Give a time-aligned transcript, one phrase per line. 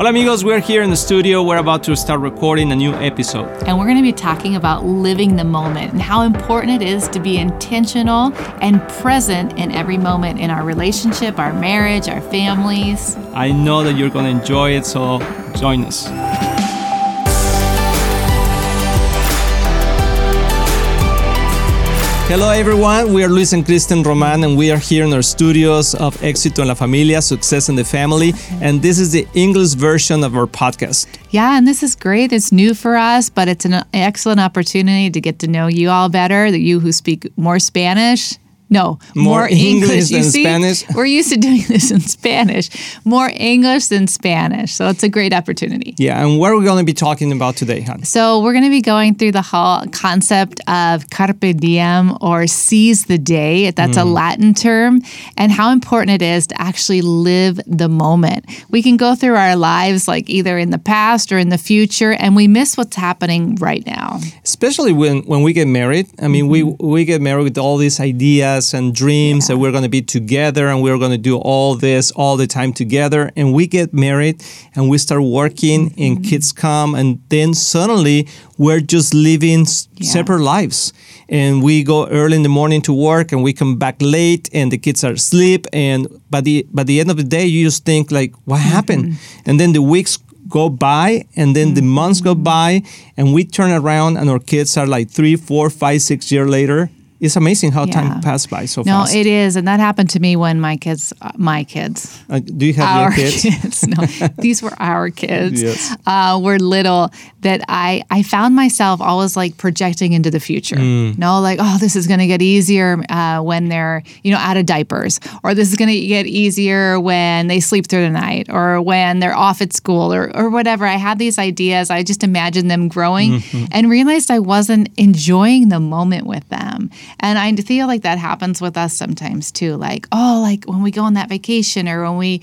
[0.00, 1.42] Hola amigos, we're here in the studio.
[1.42, 3.50] We're about to start recording a new episode.
[3.64, 7.06] And we're going to be talking about living the moment and how important it is
[7.08, 8.32] to be intentional
[8.62, 13.14] and present in every moment in our relationship, our marriage, our families.
[13.34, 15.18] I know that you're going to enjoy it, so
[15.58, 16.06] join us.
[22.30, 25.96] Hello everyone, we are Luis and Kristen Roman and we are here in our studios
[25.96, 30.22] of Éxito en la Familia, Success in the Family, and this is the English version
[30.22, 31.08] of our podcast.
[31.30, 32.32] Yeah, and this is great.
[32.32, 36.08] It's new for us, but it's an excellent opportunity to get to know you all
[36.08, 38.38] better, you who speak more Spanish
[38.70, 40.88] no, more, more English, English, than see, Spanish.
[40.94, 42.70] We're used to doing this in Spanish.
[43.04, 44.72] More English than Spanish.
[44.72, 45.96] So it's a great opportunity.
[45.98, 48.04] Yeah, and what are we going to be talking about today, hon?
[48.04, 53.06] So we're going to be going through the whole concept of carpe diem or seize
[53.06, 53.72] the day.
[53.72, 54.02] That's mm.
[54.02, 55.02] a Latin term,
[55.36, 58.46] and how important it is to actually live the moment.
[58.70, 62.12] We can go through our lives like either in the past or in the future,
[62.12, 64.20] and we miss what's happening right now.
[64.44, 66.06] Especially when, when we get married.
[66.22, 66.84] I mean, mm-hmm.
[66.86, 69.54] we, we get married with all these ideas and dreams yeah.
[69.54, 72.46] that we're going to be together and we're going to do all this all the
[72.46, 73.30] time together.
[73.36, 74.44] And we get married
[74.74, 76.02] and we start working, mm-hmm.
[76.02, 79.66] and kids come, and then suddenly we're just living
[79.96, 80.10] yeah.
[80.10, 80.92] separate lives.
[81.28, 84.72] And we go early in the morning to work, and we come back late, and
[84.72, 85.66] the kids are asleep.
[85.72, 89.04] And by the by the end of the day, you just think like, what happened?
[89.04, 89.48] Mm-hmm.
[89.50, 90.18] And then the weeks
[90.50, 91.74] go by and then mm-hmm.
[91.76, 92.82] the months go by
[93.16, 96.90] and we turn around and our kids are like three four five six years later
[97.20, 97.92] it's amazing how yeah.
[97.92, 99.14] time passed by so no, fast.
[99.14, 102.22] No, it is, and that happened to me when my kids, uh, my kids.
[102.30, 103.42] Uh, do you have our your kids?
[103.60, 104.06] kids no,
[104.38, 105.62] these were our kids.
[105.62, 105.96] Yes.
[106.06, 107.10] Uh, were little
[107.40, 110.76] that I I found myself always like projecting into the future.
[110.76, 111.18] Mm.
[111.18, 114.56] No, like oh, this is going to get easier uh, when they're you know out
[114.56, 118.48] of diapers, or this is going to get easier when they sleep through the night,
[118.48, 120.86] or when they're off at school, or or whatever.
[120.86, 121.90] I had these ideas.
[121.90, 123.66] I just imagined them growing, mm-hmm.
[123.72, 126.90] and realized I wasn't enjoying the moment with them.
[127.18, 129.76] And I feel like that happens with us sometimes too.
[129.76, 132.42] Like, oh, like when we go on that vacation or when we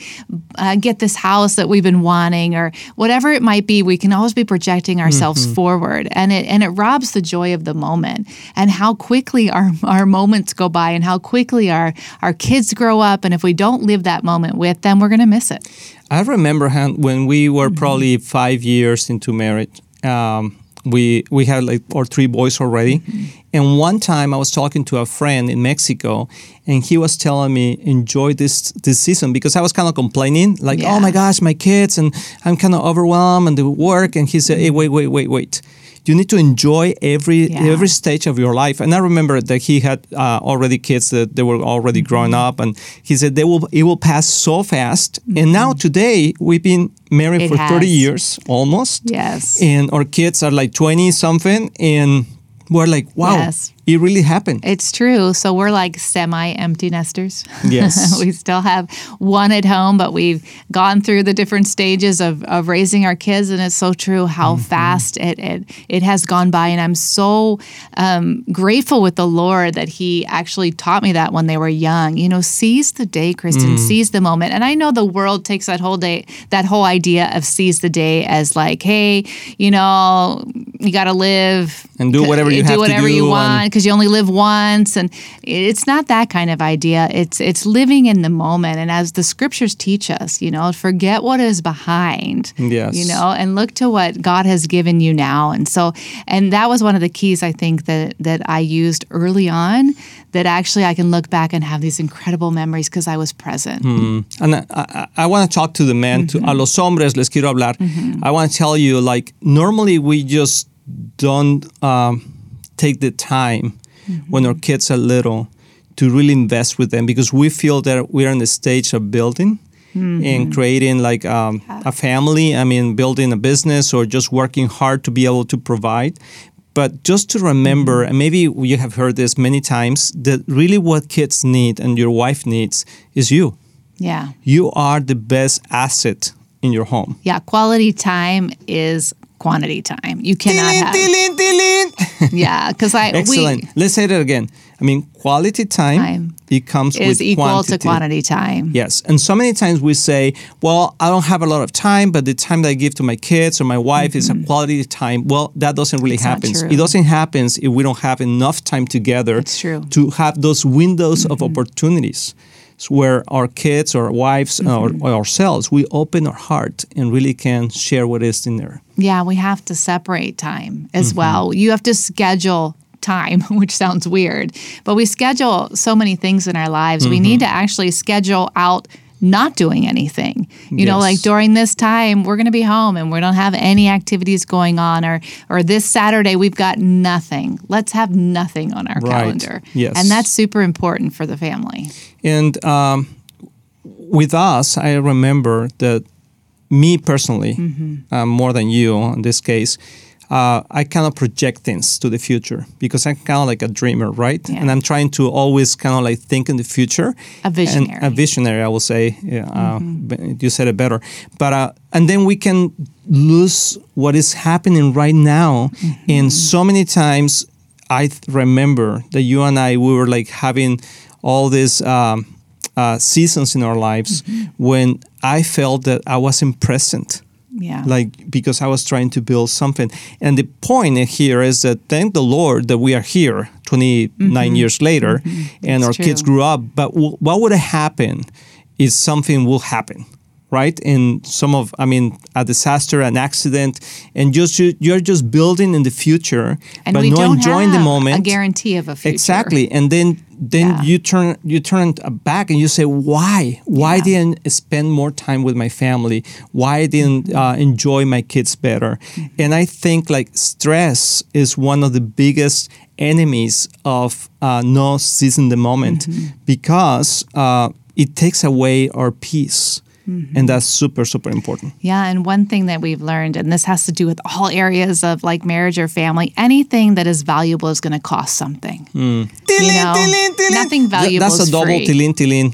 [0.56, 4.12] uh, get this house that we've been wanting or whatever it might be, we can
[4.14, 5.54] always be projecting ourselves mm-hmm.
[5.54, 6.08] forward.
[6.12, 10.06] And it, and it robs the joy of the moment and how quickly our, our
[10.06, 13.24] moments go by and how quickly our, our kids grow up.
[13.24, 15.68] And if we don't live that moment with them, we're going to miss it.
[16.10, 17.76] I remember when we were mm-hmm.
[17.76, 19.82] probably five years into marriage.
[20.04, 20.58] Um,
[20.92, 23.26] we we had like our three boys already mm-hmm.
[23.54, 26.28] and one time i was talking to a friend in mexico
[26.66, 30.58] and he was telling me enjoy this this season because i was kind of complaining
[30.62, 30.94] like yeah.
[30.94, 32.14] oh my gosh my kids and
[32.46, 35.62] i'm kind of overwhelmed and the work and he said hey wait wait wait wait
[36.08, 37.74] you need to enjoy every yeah.
[37.74, 38.80] every stage of your life.
[38.80, 42.08] And I remember that he had uh, already kids that they were already mm-hmm.
[42.08, 45.20] growing up, and he said they will it will pass so fast.
[45.22, 45.38] Mm-hmm.
[45.38, 47.72] And now today we've been married it for has.
[47.72, 49.04] 30 years almost.
[49.06, 49.62] Yes.
[49.62, 52.26] And our kids are like 20 something, and
[52.70, 53.74] we're like, wow, yes.
[53.86, 54.62] it really happened.
[54.64, 55.34] It's true.
[55.34, 57.44] So we're like semi empty nesters.
[57.68, 58.20] Yes.
[58.20, 58.90] we still have
[59.20, 63.50] one at home, but we've gone through the different stages of, of raising our kids.
[63.50, 64.64] And it's so true how mm-hmm.
[64.64, 66.70] fast it, it, it has gone by.
[66.70, 67.60] And I'm so
[67.98, 72.18] um, grateful with the Lord that He actually taught me that when they were young.
[72.18, 73.80] You know, seize the day, Kristen, mm.
[73.80, 74.54] seize the moment.
[74.54, 77.90] And I know the world takes that whole day, that whole idea of seize the
[77.90, 79.26] day as like, hey,
[79.58, 80.44] you know,
[80.80, 83.92] you got to live and do whatever you do whatever do you want because you
[83.92, 85.12] only live once and
[85.44, 89.24] it's not that kind of idea it's it's living in the moment and as the
[89.24, 93.90] scriptures teach us you know forget what is behind yes you know and look to
[93.90, 95.94] what god has given you now and so
[96.28, 99.94] and that was one of the keys i think that that i used early on
[100.32, 103.84] that actually i can look back and have these incredible memories because i was present
[103.84, 104.26] mm.
[104.42, 106.46] and i, I, I want to talk to the men mm-hmm.
[106.46, 108.24] to a los hombres les quiero hablar mm-hmm.
[108.24, 110.70] i want to tell you like normally we just
[111.18, 112.37] don't um,
[112.78, 114.32] take the time mm-hmm.
[114.32, 115.48] when our kids are little
[115.98, 119.60] to really invest with them because we feel that we're in the stage of building
[119.96, 120.24] mm-hmm.
[120.24, 122.56] and creating like um, a family.
[122.56, 126.20] I mean, building a business or just working hard to be able to provide.
[126.74, 128.10] But just to remember, mm-hmm.
[128.10, 128.40] and maybe
[128.70, 132.86] you have heard this many times, that really what kids need and your wife needs
[133.16, 133.58] is you.
[133.98, 134.34] Yeah.
[134.44, 136.32] You are the best asset
[136.62, 137.20] in your home.
[137.24, 140.20] Yeah, quality time is quantity time.
[140.22, 140.96] You cannot have.
[142.32, 143.64] yeah, because I excellent.
[143.64, 144.50] We, Let's say that again.
[144.80, 147.78] I mean, quality time, time it comes is with equal quantity.
[147.80, 148.72] to quantity time.
[148.74, 152.12] Yes, and so many times we say, "Well, I don't have a lot of time,
[152.12, 154.18] but the time that I give to my kids or my wife mm-hmm.
[154.20, 154.44] is a mm-hmm.
[154.46, 156.52] quality time." Well, that doesn't really happen.
[156.52, 159.82] It doesn't happen if we don't have enough time together it's true.
[159.92, 161.34] to have those windows mm-hmm.
[161.34, 162.36] of opportunities
[162.90, 165.04] where our kids our wives Mm-hmm.
[165.04, 168.82] or, or ourselves, we open our heart and really can share what is in there.
[168.96, 171.18] Yeah, we have to separate time as Mm-hmm.
[171.18, 171.54] well.
[171.54, 174.52] You have to schedule time, which sounds weird,
[174.84, 177.08] but we schedule so many things in our lives.
[177.08, 177.64] We need to Mm-hmm.
[177.64, 178.88] actually schedule out
[179.20, 180.48] not doing anything.
[180.70, 183.54] You know, like during this time, we're going to be home and we don't have
[183.56, 185.20] any activities going on or
[185.50, 187.60] or this Saturday we've got nothing.
[187.68, 189.12] Let's have nothing on our Right.
[189.12, 189.62] calendar.
[189.74, 189.94] Yes.
[189.98, 191.88] And that's super important for the family.
[192.24, 193.08] And um,
[193.84, 196.04] with us, I remember that
[196.70, 198.14] me personally, Mm-hmm.
[198.14, 199.78] uh, more than you in this case,
[200.30, 203.68] uh, I kind of project things to the future because I'm kind of like a
[203.68, 204.42] dreamer, right?
[204.50, 204.60] Yeah.
[204.60, 207.14] And I'm trying to always kind of like think in the future.
[207.44, 207.94] A visionary.
[207.96, 208.06] Mm-hmm.
[208.06, 209.18] A visionary, I will say.
[209.24, 209.80] Yeah, uh,
[210.42, 211.00] you said it better.
[211.40, 212.72] But uh, and then we can
[213.08, 215.70] lose what is happening right now.
[215.74, 216.12] Mm-hmm.
[216.12, 217.46] And so many times,
[217.90, 220.80] I th- remember that you and I we were like having
[221.22, 222.26] all these um,
[222.76, 224.64] uh, seasons in our lives Mm-hmm.
[224.64, 227.22] when I felt that I wasn't present
[227.60, 227.84] Yeah.
[227.86, 229.90] like because I was trying to build something.
[230.22, 234.82] And the point here is that thank the Lord that we are here 29 years
[234.82, 235.82] later and Mm-hmm.
[235.82, 236.62] That's our kids grew up.
[236.76, 238.22] But w- what would happen
[238.78, 240.06] is something will happen,
[240.50, 240.80] right?
[240.80, 243.80] in some of, I mean, a disaster, an accident,
[244.16, 248.20] and just you, you're just building in the future, and but not enjoying the moment.
[248.20, 249.14] a guarantee of a future.
[249.14, 250.82] Exactly, and then then Yeah.
[250.84, 253.60] you turn you turn back and you say, why?
[253.66, 254.04] Why Yeah.
[254.04, 256.24] didn't I spend more time with my family?
[256.52, 257.36] Why didn't Mm-hmm.
[257.38, 259.00] uh, enjoy my kids better?
[259.40, 262.70] And I think like stress is one of the biggest
[263.00, 266.26] enemies of uh, not seizing the moment Mm-hmm.
[266.46, 270.38] because uh, it takes away our peace, Mm-hmm.
[270.38, 271.74] and that's super super important.
[271.82, 275.04] Yeah, and one thing that we've learned, and this has to do with all areas
[275.04, 278.88] of like marriage or family, anything that is valuable is going to cost something.
[278.94, 279.28] You
[279.74, 279.94] know,
[280.52, 281.86] nothing valuable That's is a double free.
[281.88, 282.52] tilin tilin.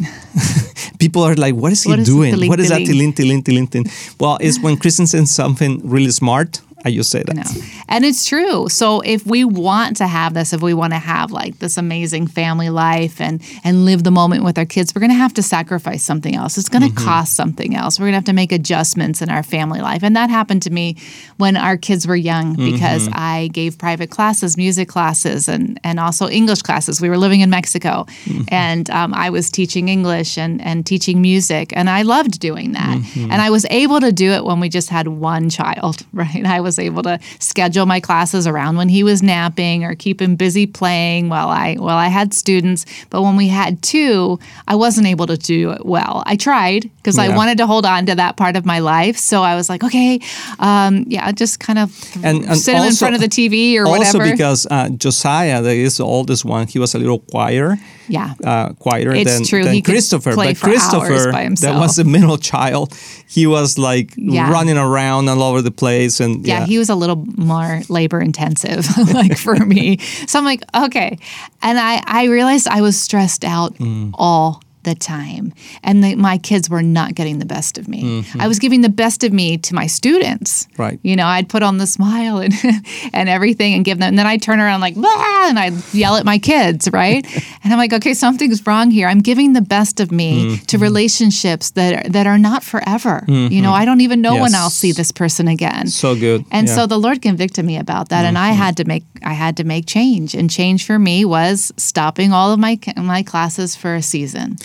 [1.00, 2.34] People are like, what is he What is doing?
[2.34, 3.14] tilin what is that tilin?
[3.14, 4.16] tilin tilin tilin tilin?
[4.20, 7.36] Well, it's when Kristen says something really smart, I just say that.
[7.36, 7.44] No.
[7.88, 8.68] And it's true.
[8.70, 12.28] So if we want to have this, if we want to have like this amazing
[12.28, 15.44] family life and and live the moment with our kids, we're going to have to
[15.44, 16.58] sacrifice something else.
[16.58, 17.06] It's going to Mm-hmm.
[17.06, 18.00] cost something else.
[18.00, 20.04] We're going to have to make adjustments in our family life.
[20.04, 20.98] And that happened to me
[21.38, 23.14] when our kids were young because Mm-hmm.
[23.16, 27.00] I gave private classes, music classes, and and also English classes.
[27.02, 28.42] We were living in Mexico, Mm-hmm.
[28.50, 32.98] and um, I was teaching English and and teaching music, and I loved doing that.
[32.98, 33.32] Mm-hmm.
[33.32, 36.46] And I was able to do it when we just had one child, right?
[36.46, 40.36] I was able to schedule my classes around when he was napping or keep him
[40.36, 42.86] busy playing while I while I had students.
[43.10, 46.24] But when we had two, I wasn't able to do it well.
[46.25, 49.18] I tried because I wanted to hold on to that part of my life.
[49.18, 50.20] So I was like, okay,
[50.60, 51.92] um, yeah, just kind of
[52.24, 54.31] And- and sit him in front of the TV or Also, whatever.
[54.31, 57.78] because uh, Josiah, that is the oldest one, he was a little quieter.
[58.08, 58.34] Yeah.
[58.44, 59.64] Uh, quieter It's than, true.
[59.64, 60.36] than He Christopher.
[60.36, 62.94] but Christopher, that was the middle child,
[63.28, 64.52] he was like Yeah.
[64.52, 66.20] running around all over the place.
[66.20, 69.98] And yeah, he was a little more labor intensive, like for me.
[70.28, 71.18] So I'm like, okay.
[71.62, 74.12] And I, I realized I was stressed out Mm.
[74.16, 75.54] all the time.
[75.84, 78.26] And the, my kids were not getting the best of me.
[78.40, 80.66] I was giving the best of me to my students.
[80.66, 80.82] Mm-hmm.
[80.82, 81.00] Right.
[81.04, 82.54] You know, I'd put on the smile and,
[83.14, 85.48] and everything and give them, and then I'd turn around like, Blah!
[85.50, 87.26] and I'd yell at my kids, right?
[87.64, 89.08] and I'm like, okay, something's wrong here.
[89.08, 90.66] I'm giving the best of me Mm-hmm.
[90.66, 93.24] to relationships that are, that are not forever.
[93.28, 95.88] You know, I don't even know when I'll see this person again.
[95.88, 96.46] so good.
[96.52, 96.75] And yeah.
[96.75, 99.63] so the Lord convicted me about that, and I had to make I had to
[99.63, 100.34] make change.
[100.34, 104.58] And change for me was stopping all of my my classes for a season.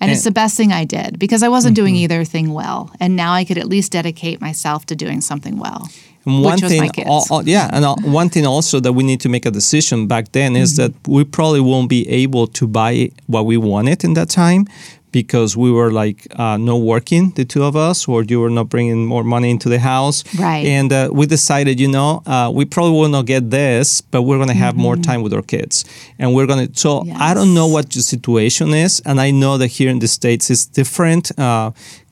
[0.00, 3.16] And it's the best thing I did because I wasn't doing either thing well, and
[3.16, 5.88] now I could at least dedicate myself to doing something well.
[6.26, 7.08] And one which was thing, my kids.
[7.08, 10.06] al- al- yeah, and uh, one thing also that we need to make a decision
[10.06, 10.92] back then is Mm-hmm.
[10.92, 14.66] that we probably won't be able to buy what we wanted in that time
[15.22, 18.68] because we were like uh, not working, the two of us, or you were not
[18.68, 20.18] bringing more money into the house.
[20.46, 20.64] Right.
[20.76, 24.40] And uh, we decided, you know, uh, we probably will not get this, but we're
[24.42, 25.84] going to have more time with our kids.
[26.18, 26.90] And we're going to, so
[27.28, 27.76] I don't know Mm-hmm.
[27.76, 29.02] What your situation is.
[29.04, 31.24] And I know that here in the States it's different.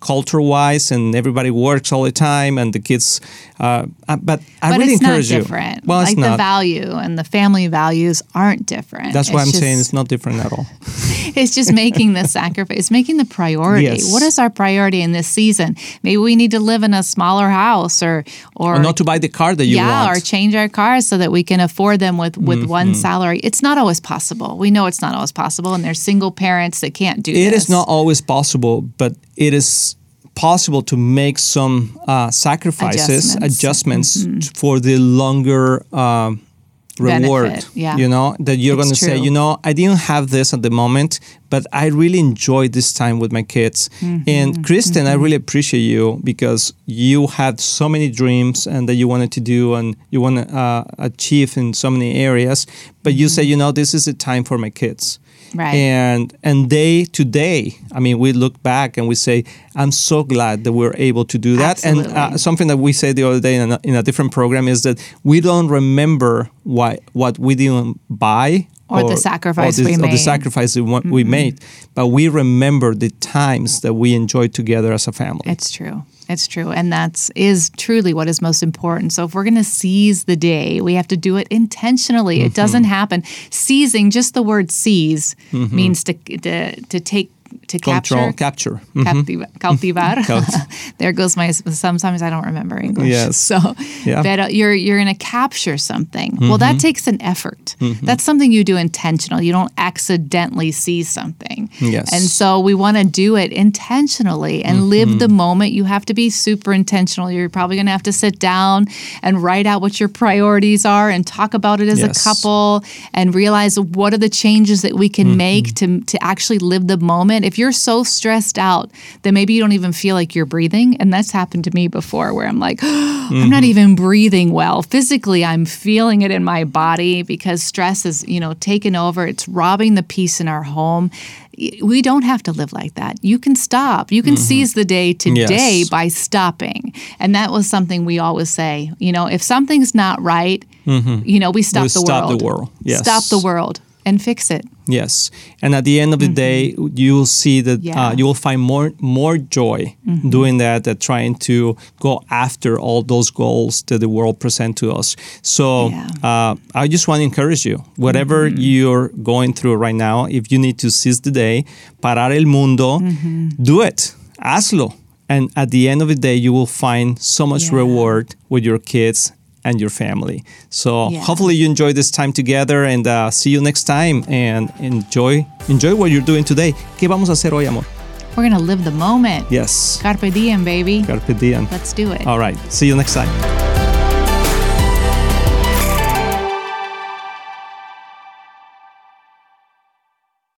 [0.04, 3.20] Culture wise and everybody works all the time and the kids
[3.60, 5.84] uh, uh, but I but really it's not encourage you different.
[5.86, 9.12] well like it's the value and the family values aren't different.
[9.14, 10.66] that's why I'm It's saying it's not different at all
[11.40, 13.84] it's just making the sacrifice, it's making the priority.
[13.84, 14.12] Yes.
[14.12, 15.74] What is our priority in this season?
[16.02, 18.24] Maybe we need to live in a smaller house or
[18.56, 21.06] or, or not to buy the car that you yeah, want or change our cars
[21.08, 22.78] so that we can afford them with with Mm-hmm.
[22.80, 23.38] one salary.
[23.48, 24.50] It's not always possible.
[24.64, 27.64] We know it's not always possible, and there's single parents that can't do It this.
[27.64, 29.96] is not always possible but it is
[30.34, 33.58] possible to make some uh, sacrifices Adjustments.
[33.58, 34.58] adjustments, Mm-hmm.
[34.60, 36.40] for the longer um,
[36.98, 37.50] reward.
[37.50, 37.96] Benefit, yeah.
[37.96, 40.70] You know, that you're going to say, you know, I didn't have this at the
[40.70, 41.20] moment,
[41.54, 43.88] but I really enjoyed this time with my kids.
[44.00, 48.96] Mm-hmm, And Kristen, I really appreciate you because you had so many dreams and that
[48.96, 52.66] you wanted to do and you want to uh, achieve in so many areas.
[53.04, 55.04] But you say, you know, this is a time for my kids.
[55.04, 55.58] Mm-hmm.
[55.60, 55.74] Right.
[55.74, 59.44] And and they today, I mean, we look back and we say,
[59.76, 61.76] I'm so glad that we're able to do that.
[61.84, 62.12] Absolutely.
[62.12, 64.66] And uh, something that we said the other day in a, in a different program
[64.66, 69.88] is that we don't remember why what we didn't buy Or the sacrifice or the,
[69.88, 70.08] we or the made.
[70.10, 70.16] Mm-hmm.
[70.18, 71.60] sacrifice we, we made,
[71.94, 75.42] but we remember the times that we enjoyed together as a family.
[75.46, 76.04] It's true.
[76.28, 76.70] It's true.
[76.70, 79.12] And that's is truly what is most important.
[79.12, 82.40] So if we're going to seize the day, we have to do it intentionally.
[82.42, 83.24] It doesn't happen.
[83.50, 87.30] Seizing, just the word seize means to to, to take
[87.68, 88.76] to Control, capture.
[88.76, 88.80] capture.
[88.94, 89.58] Mhm.
[89.58, 90.26] Cautivar.
[90.26, 90.68] Caut-
[90.98, 91.50] there goes my.
[91.50, 93.08] Sometimes I don't remember English.
[93.08, 93.36] Yes.
[93.36, 93.58] So,
[94.04, 94.22] Yeah.
[94.22, 96.36] but uh, you're you're going to capture something.
[96.40, 96.78] Well, that mm-hmm.
[96.78, 97.76] takes an effort.
[97.80, 98.06] Mm-hmm.
[98.06, 99.40] That's something you do intentional.
[99.40, 101.70] You don't accidentally see something.
[101.80, 102.12] Yes.
[102.12, 105.72] And so we want to do it intentionally and live the moment.
[105.72, 107.30] You have to be super intentional.
[107.30, 108.86] You're probably going to have to sit down
[109.22, 112.20] and write out what your priorities are and talk about it as Yes.
[112.20, 116.58] a couple and realize what are the changes that we can make to to actually
[116.58, 117.43] live the moment.
[117.44, 118.90] If you're so stressed out,
[119.22, 120.96] then maybe you don't even feel like you're breathing.
[120.96, 123.64] And that's happened to me before where I'm like, I'm not mm-hmm.
[123.64, 124.82] even breathing well.
[124.82, 129.26] Physically, I'm feeling it in my body because stress is, you know, taken over.
[129.26, 131.10] It's robbing the peace in our home.
[131.82, 133.22] We don't have to live like that.
[133.22, 134.10] You can stop.
[134.10, 134.42] You can mm-hmm.
[134.42, 135.88] seize the day today Yes.
[135.88, 136.92] by stopping.
[137.20, 138.90] And that was something we always say.
[138.98, 141.20] You know, if something's not right, mm-hmm.
[141.24, 142.58] you know, we stop We the stop the world.
[142.58, 142.70] world.
[142.82, 143.00] Yes.
[143.00, 144.64] Stop the world and fix it.
[144.86, 145.30] Yes,
[145.62, 147.88] and at the end of the day, you'll see that Mm-hmm.
[147.88, 148.08] Yeah.
[148.08, 150.30] uh, you will find more more joy Mm-hmm.
[150.30, 154.92] doing that than trying to go after all those goals that the world present to
[154.92, 155.16] us.
[155.42, 156.06] So Yeah.
[156.22, 158.60] uh, I just want to encourage you, whatever Mm-hmm.
[158.60, 161.64] you're going through right now, if you need to seize the day,
[162.02, 163.48] parar el mundo, Mm-hmm.
[163.62, 164.92] do it, hazlo,
[165.28, 167.76] and at the end of the day, you will find so much Yeah.
[167.82, 169.32] reward with your kids.
[169.64, 170.44] And your family.
[170.70, 171.20] So Yeah.
[171.24, 175.94] hopefully you enjoy this time together and uh, see you next time and enjoy enjoy
[175.94, 176.74] what you're doing today.
[176.98, 177.84] ¿Qué vamos a hacer hoy, amor?
[178.36, 179.46] We're going to live the moment.
[179.50, 179.98] Yes.
[180.02, 181.02] Carpe diem, baby.
[181.06, 181.66] Carpe diem.
[181.70, 182.26] Let's do it.
[182.26, 182.56] All right.
[182.70, 183.73] See you next time.